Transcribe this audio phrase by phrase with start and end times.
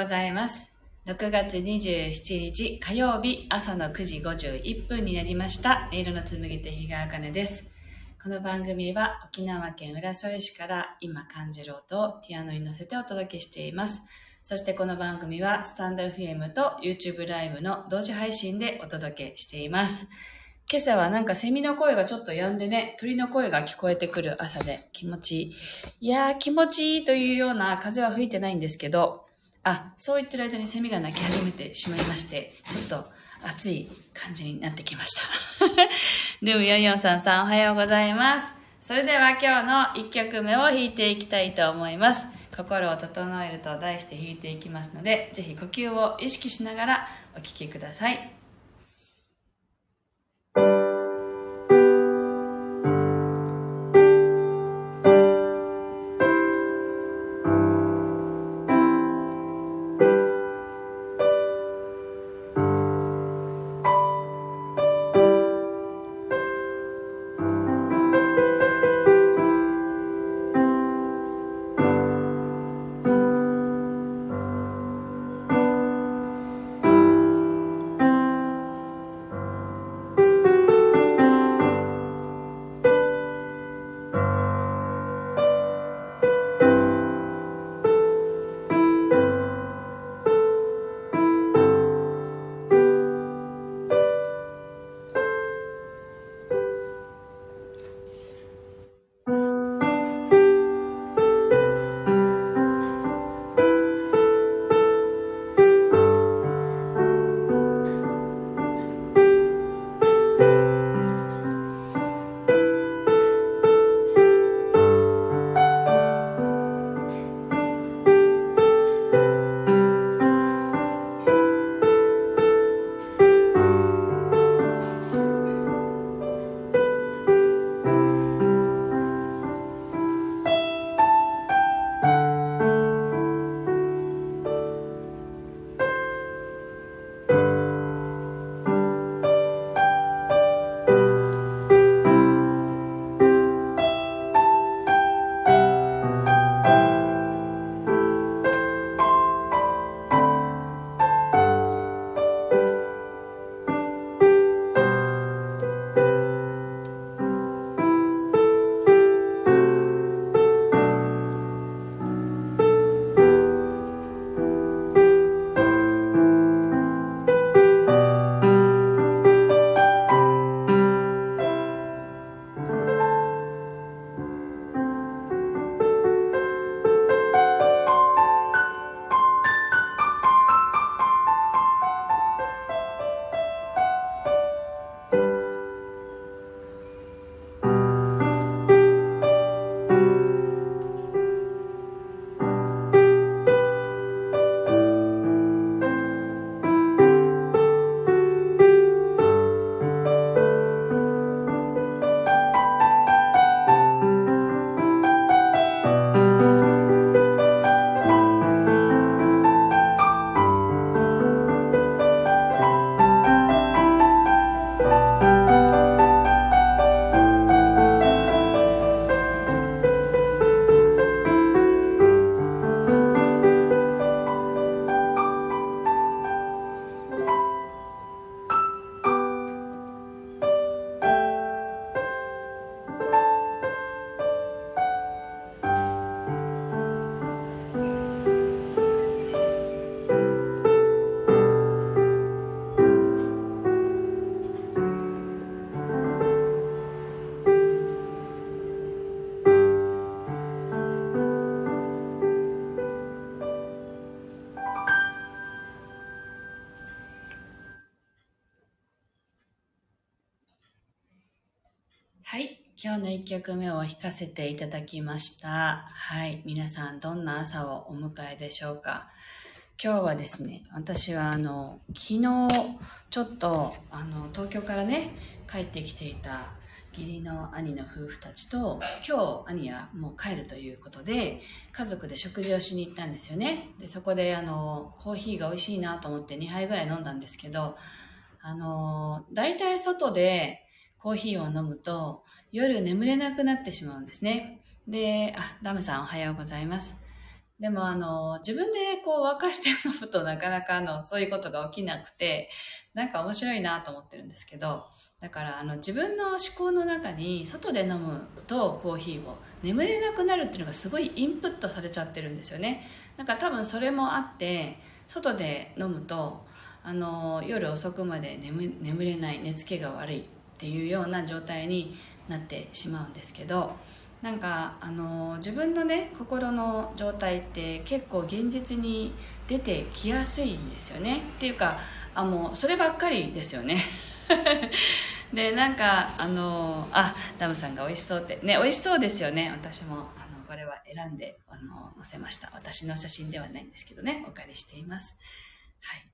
[0.00, 0.72] ございます。
[1.04, 5.90] 6月27日火曜日朝の9時51分になりました。
[5.92, 7.70] 音色の紡手日川茜です。
[8.22, 14.00] この番組は沖縄県浦添市から今感じる音をピアノに乗せてお届けしています。
[14.42, 20.08] そしてこの番組はスタンド FM と YouTube ライブの同時配信でお届けしています。
[20.70, 25.46] 今朝はなんかセミの声がちょっと止んでね、鳥の声が聞こえてくる朝で気持ちい
[26.00, 26.06] い。
[26.06, 29.26] いやー気持ちいいというような風は吹いてないんですけど、
[29.62, 33.10] あ、そう言ってる間にセミが鳴き始めてしまいまして、ちょっと
[33.42, 35.22] 暑い感じになってきました。
[36.42, 38.52] ルーム443さんおはようございます。
[38.80, 39.66] それでは今日
[39.98, 42.26] の1曲目を弾いていきたいと思います。
[42.56, 48.39] 心を整えると題して弾いていきますので、ぜひ呼吸を意識しながらお聴きください。
[262.82, 265.84] 今日の1曲目を弾かせていただきました。
[265.92, 266.40] はい。
[266.46, 269.10] 皆さん、どんな朝をお迎えでしょうか
[269.78, 272.48] 今日はですね、私はあの、昨日、
[273.10, 275.14] ちょっと、あの、東京からね、
[275.46, 276.52] 帰ってきていた
[276.96, 281.42] 義理の兄の夫婦たちと、今日兄はもう帰るということで、
[281.72, 283.68] 家族で食事をしに行ったんですよね。
[283.78, 287.76] で、そこであの、コーヒーが美味しいなと思って2杯ぐらい飲んだんですけど、
[288.40, 290.64] あの、大体外で
[291.00, 294.62] コーヒーを飲むと、夜眠れなくなってしまうんですね。
[294.86, 296.96] で、あ、ラムさんおはようございます。
[297.58, 302.50] でもあの、自分でこう沸かして飲むとなかなかあの、そういうことが起きなくて、
[302.92, 304.84] なんか面白いなと思ってるんですけど、
[305.20, 312.86] だからあの自分の思考の中に外で飲むとコーヒーを眠れなくなるっていうのがすごいインプットされちゃってるんですよね。
[313.16, 316.46] なんか多分それもあって、外で飲むと、
[316.82, 320.24] あの、夜遅くまで眠眠れない、寝つけが悪い
[320.60, 321.96] っていうような状態に
[322.28, 323.72] なってしまうんですけど、
[324.20, 329.14] なんかあの自分のね心の状態って結構現実に
[329.48, 331.22] 出てきやすいんですよね。
[331.36, 331.78] っていうか
[332.14, 333.78] あもうそればっかりですよね。
[335.32, 338.38] でなんかあのあダムさんが美味しそうって。
[338.42, 339.50] ね美味しそうですよね。
[339.50, 342.50] 私もあのこれは選んであの載せました。
[342.52, 344.26] 私の写真ではないんですけどね。
[344.28, 345.16] お借りしています。
[345.80, 346.06] はい。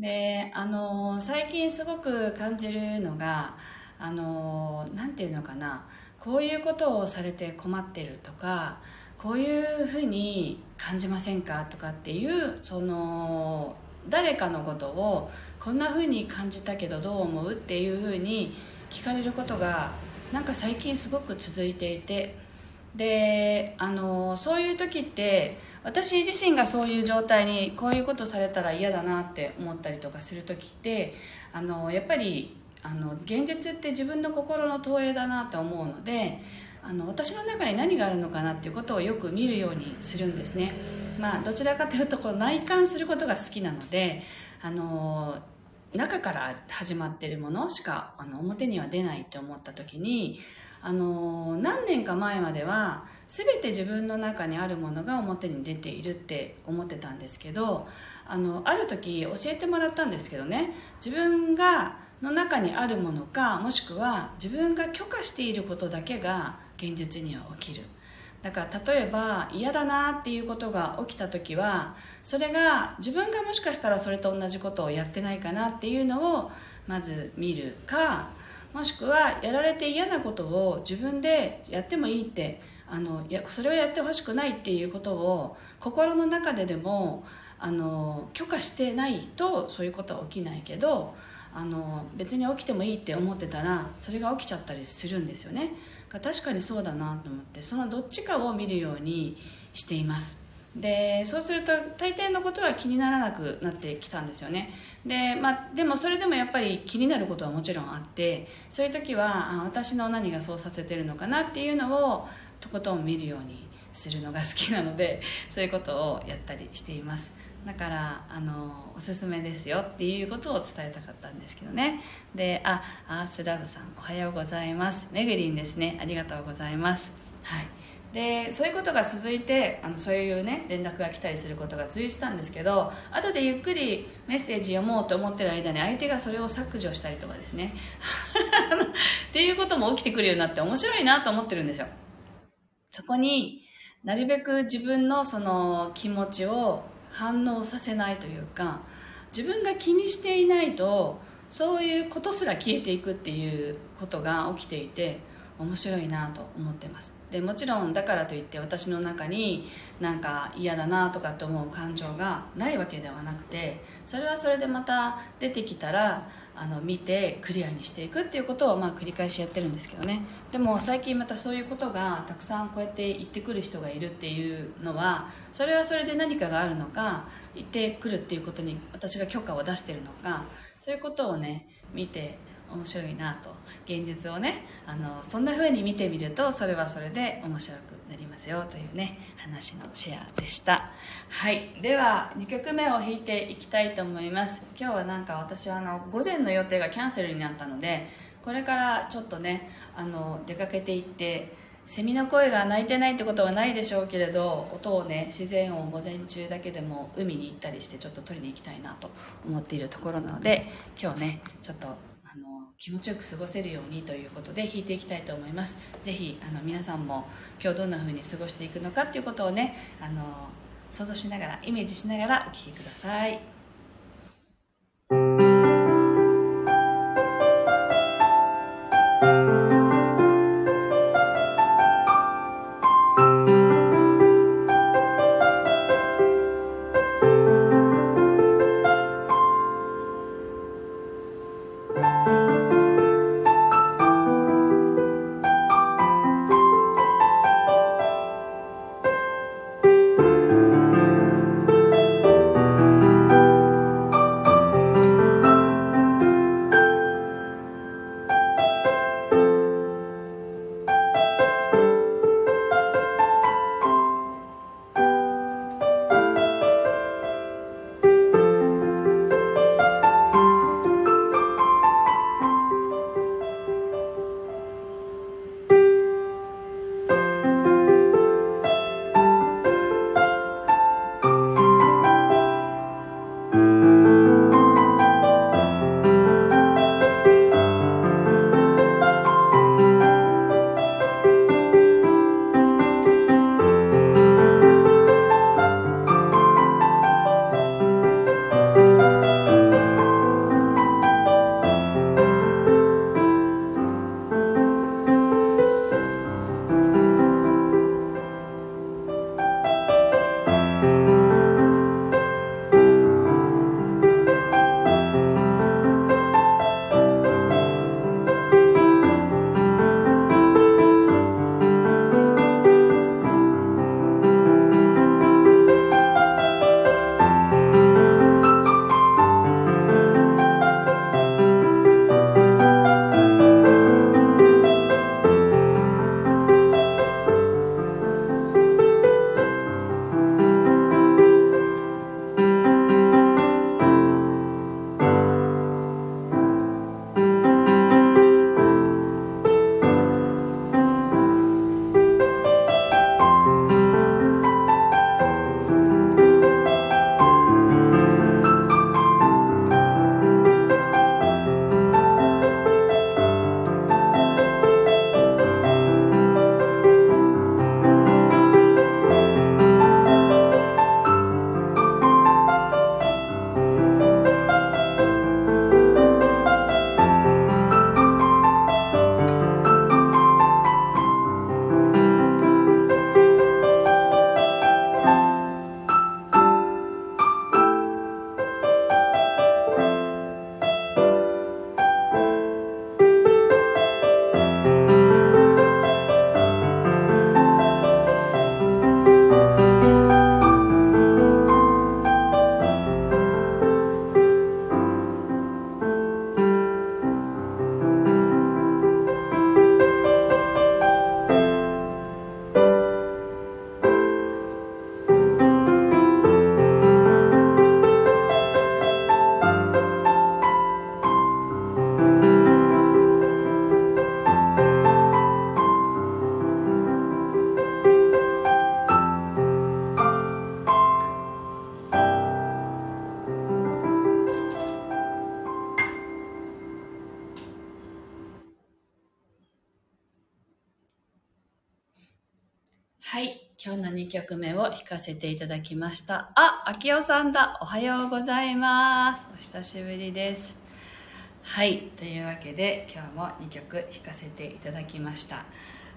[0.00, 3.56] であの最近すごく感じるのが
[3.98, 5.84] あのなんていうのかな。
[6.18, 8.78] こういうことをされて困ってるとか
[9.16, 13.74] こういうふうに感じませんかとかっていうその
[14.08, 18.54] 誰かのことをこんなふうに感じたけどどう思うっていうふうに
[18.90, 19.92] 聞かれることが
[20.32, 22.36] なんか最近すごく続いていて。
[22.96, 31.14] であのそういう時って私自身がそういう状態にこういうことされたら嫌だなって思ったりとかする時って
[31.52, 36.40] あのやっぱりあの現実って自分の心の投影だなと思うので
[36.82, 40.72] あの私の中に何があるのかなっていうことをよく見るようにするんですね。
[41.18, 44.22] まあどちらかというとこう内観することが好きなので
[44.62, 45.38] あの
[45.94, 50.38] 中から始まってるものしかあの表には出ないと思った時に
[50.80, 57.88] あの何年か前までは全て自分の中にあるものが表に出ているって思ってたんですけど
[58.26, 60.74] あのある時教えてもらったんですけどね。
[61.04, 67.84] 自分がの中にあるものかもしくは自分が許可していることだけが現実には起きる。
[68.42, 76.50] だから例えば嫌だなっていうことが起きた時はそれが自分がもしかしたらそれと同じことをやってないかなっていうのを
[76.86, 78.30] まず見るか
[78.72, 87.24] もしくはやられて嫌なことを自分でやってもいいってあのやそれはやってほしくないっていうことを心の中ででも
[87.58, 91.14] あの許可してないとそういうことは起きないけど
[91.58, 95.72] あの別に起きてもいいって思ってたらそれが起きちゃったりするんですよね。
[96.08, 99.36] 確かにそうだなと思ってそのどっちかを見るように
[99.72, 100.38] しています。
[100.76, 104.70] でそうすると大抵のことは気にならなくなってきたんですよね。
[105.04, 112.28] で,、まあ、でもそれでもやっぱり気になることはもちろんあってそういう時はあ私の何がそうさせてるのかなっていうのを
[112.60, 117.32] とことん見るようにするのが好きなのでそういうことをやったりしています。
[117.66, 122.00] だからあのおすすめですよっていうことを伝えたかったんですけどね。
[122.34, 125.08] であアースラブさんおはようございます。
[125.12, 125.98] めぐりんですね。
[126.00, 127.18] ありがとうございます。
[127.42, 127.66] はい。
[128.12, 137.74] でそういうことが続いてあのそういうね連絡が来たりすることが続いてたんですけど後でゆっくりメッセージ読もうと思ってる間に相手がそれを削除したりとかですね。
[139.28, 141.86] っていうことも起きてくるようになって面白いなと思ってるんですよ。
[142.90, 143.62] そこに
[144.04, 148.80] なるべく自分のその気持ちを反応させないというか
[149.36, 151.18] 自分が気にしていないと
[151.50, 155.20] そういうことすら消えていくっていうことが起きていて
[155.58, 157.18] 面白いなと思ってます。
[157.30, 159.68] でもちろんだからといって私の中に
[160.00, 170.22] なんか嫌だなとかって思う感情がないわけではなくてそれはそれでまた出てきたらあの見てクリアにしていくっていうことをまあ繰り返しやってるんですけどね。
[170.50, 180.46] でも最近またそういうことがたくさんこうやって言ってくる人がいるっていうのはそれはそれで何かがあるのか言ってくるっていうことに私が許可を出してるのか
[180.80, 182.38] そういうことをね見て
[182.70, 183.50] 面白いなと。
[183.84, 190.90] 現実をねあのそんな風に見てみるとそれはそれで面白くなりますよというね話のシェアでした。
[191.28, 191.76] はい。
[191.80, 194.66] では2曲目を弾いていきたいと思います。
[194.78, 198.08] 今日はなんか私はあの午前の予定がキャンセルになったので
[198.44, 201.52] これからちょっとねあの出かけていって
[201.88, 209.10] セミの声が鳴いてないってことはないでしょうけれど音をね自然音午前中だけでも海に行ったりしてちょっと取りに行きたいなと
[209.46, 210.66] 思っているところなので
[211.00, 211.92] 今日ねちょっとあ
[212.36, 217.26] の気持ちよく過ごせるようにということで弾いていきたいと思いますぜひあの皆さんも
[217.60, 220.22] 今日どんな風に過ごしていくのかっていうことをねあの
[220.88, 223.57] 想像しながらイメージしながらお聴きくださいはい。
[444.08, 446.30] 2曲目を弾かせていただきました。
[446.34, 447.58] あ、秋代さんだ。
[447.60, 449.26] おはようございます。
[449.34, 450.56] お久しぶりです。
[451.42, 451.90] はい。
[451.94, 455.44] というわけで、今日も2曲弾かせていただきました。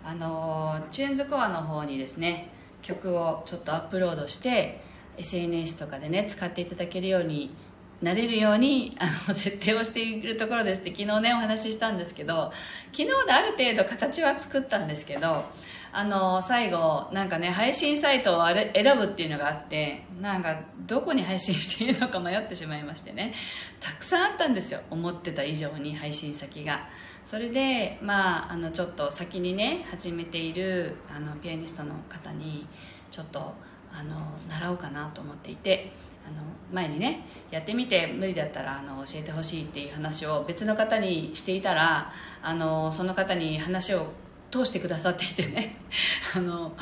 [0.03, 2.49] あの、チューンズコアの方にですね、
[2.81, 4.81] 曲をちょっとアップロードして、
[5.17, 7.55] SNS とかでね、使っていただけるように
[8.01, 12.51] なれるようにあの 設定をしているところですって昨日ねお話ししたんですけど
[12.91, 15.45] 昨日である程度形は作ったんですけど
[15.93, 23.33] あの最後なんかね配信サイトをあれ選ぶっていうのがあってなんかどこに配信していいのか迷ってしまいましてね。
[23.79, 24.81] たくさんあったんですよ。
[24.89, 26.87] 思ってた以上に配信先が。
[27.23, 32.67] それでまああのちょっと先にね始めているあのピアニストの方に
[33.09, 33.53] ちょっと
[33.93, 34.15] あの
[34.49, 35.91] 習おうかなと思っていて
[36.25, 44.07] あの前にねやってみて無理だったらあの教えてほしいっていう話を別の方にしていたらあのその方に話を
[44.51, 45.77] 通してくださっていてね
[46.35, 46.75] あの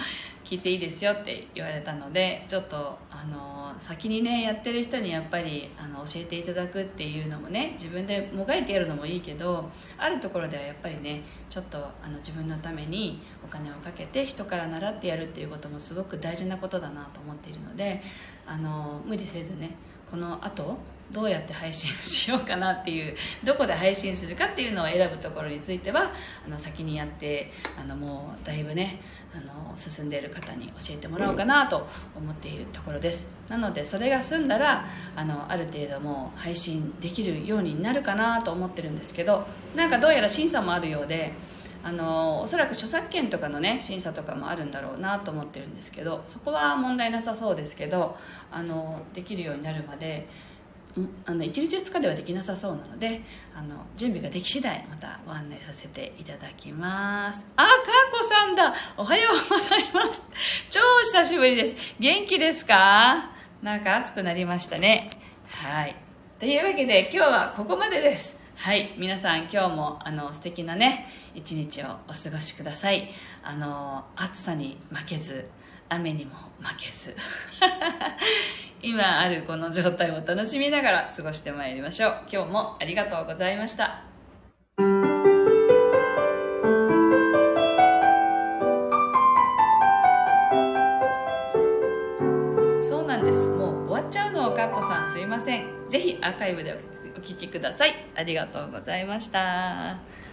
[0.43, 18.01] 聞いていいですよって言われたのでちょっとあの先にねやってる人にやっぱりあの教えていただくっていうのもね自分でもがいてやるのもいいけどあるところではやっぱりねちょっとあの自分のためにお金をかけて人から習ってやるっていうこともすごく大事なことだなと思っているので
[18.47, 19.75] あの無理せずね
[20.09, 20.79] この後
[21.11, 26.11] どうやって配信しようかなっていうどこで配信するかっていうのを選ぶところについては
[26.45, 28.99] あの先にやってあのもうだいぶね
[29.33, 33.29] あの進んでいる方に教えてもらおうかなと思っているところです。
[33.47, 34.85] なのでそれが済んだら
[35.15, 41.33] あのある程度もう配信できるようになるかなと思ってるんですけどなんかどうやら審査もあるようで
[41.81, 48.17] あのおそらく著作権とかのね審査とかもあるんだろうなと思ってるんですけどそこは問題なさそうですけど
[48.51, 50.27] あのできるようになるまで
[51.25, 53.21] あの1日2日ではできなさそうなので
[53.55, 57.45] あの準備ができ次第またご案内させていただきます。
[57.55, 57.75] あかー
[58.11, 58.73] こさんだ。
[58.97, 60.21] おはようございます。
[60.69, 61.95] 超久しぶりです。
[61.99, 63.29] 元気ですか？
[63.61, 65.09] なんか暑くなりましたね。
[65.47, 65.95] はい。
[66.39, 68.39] というわけで今日はここまでです。
[68.55, 68.93] はい。
[68.97, 73.09] 皆さん今日もあの素敵なね一日をお過ごしください。
[73.43, 75.47] あの暑さに負けず
[75.89, 76.31] 雨にも
[76.61, 77.15] 負けず。
[78.81, 82.17] 今あるこの状態を楽しみながら過ごしてまいりましょう。
[82.31, 84.03] 今日もありがとうございました。
[92.81, 93.49] そうなんです。
[93.49, 95.89] もう終わっちゃうのをかっこさんすいません。
[95.89, 96.79] ぜひアーカイブで
[97.17, 97.95] お聞きください。
[98.15, 100.28] ありがとうございました。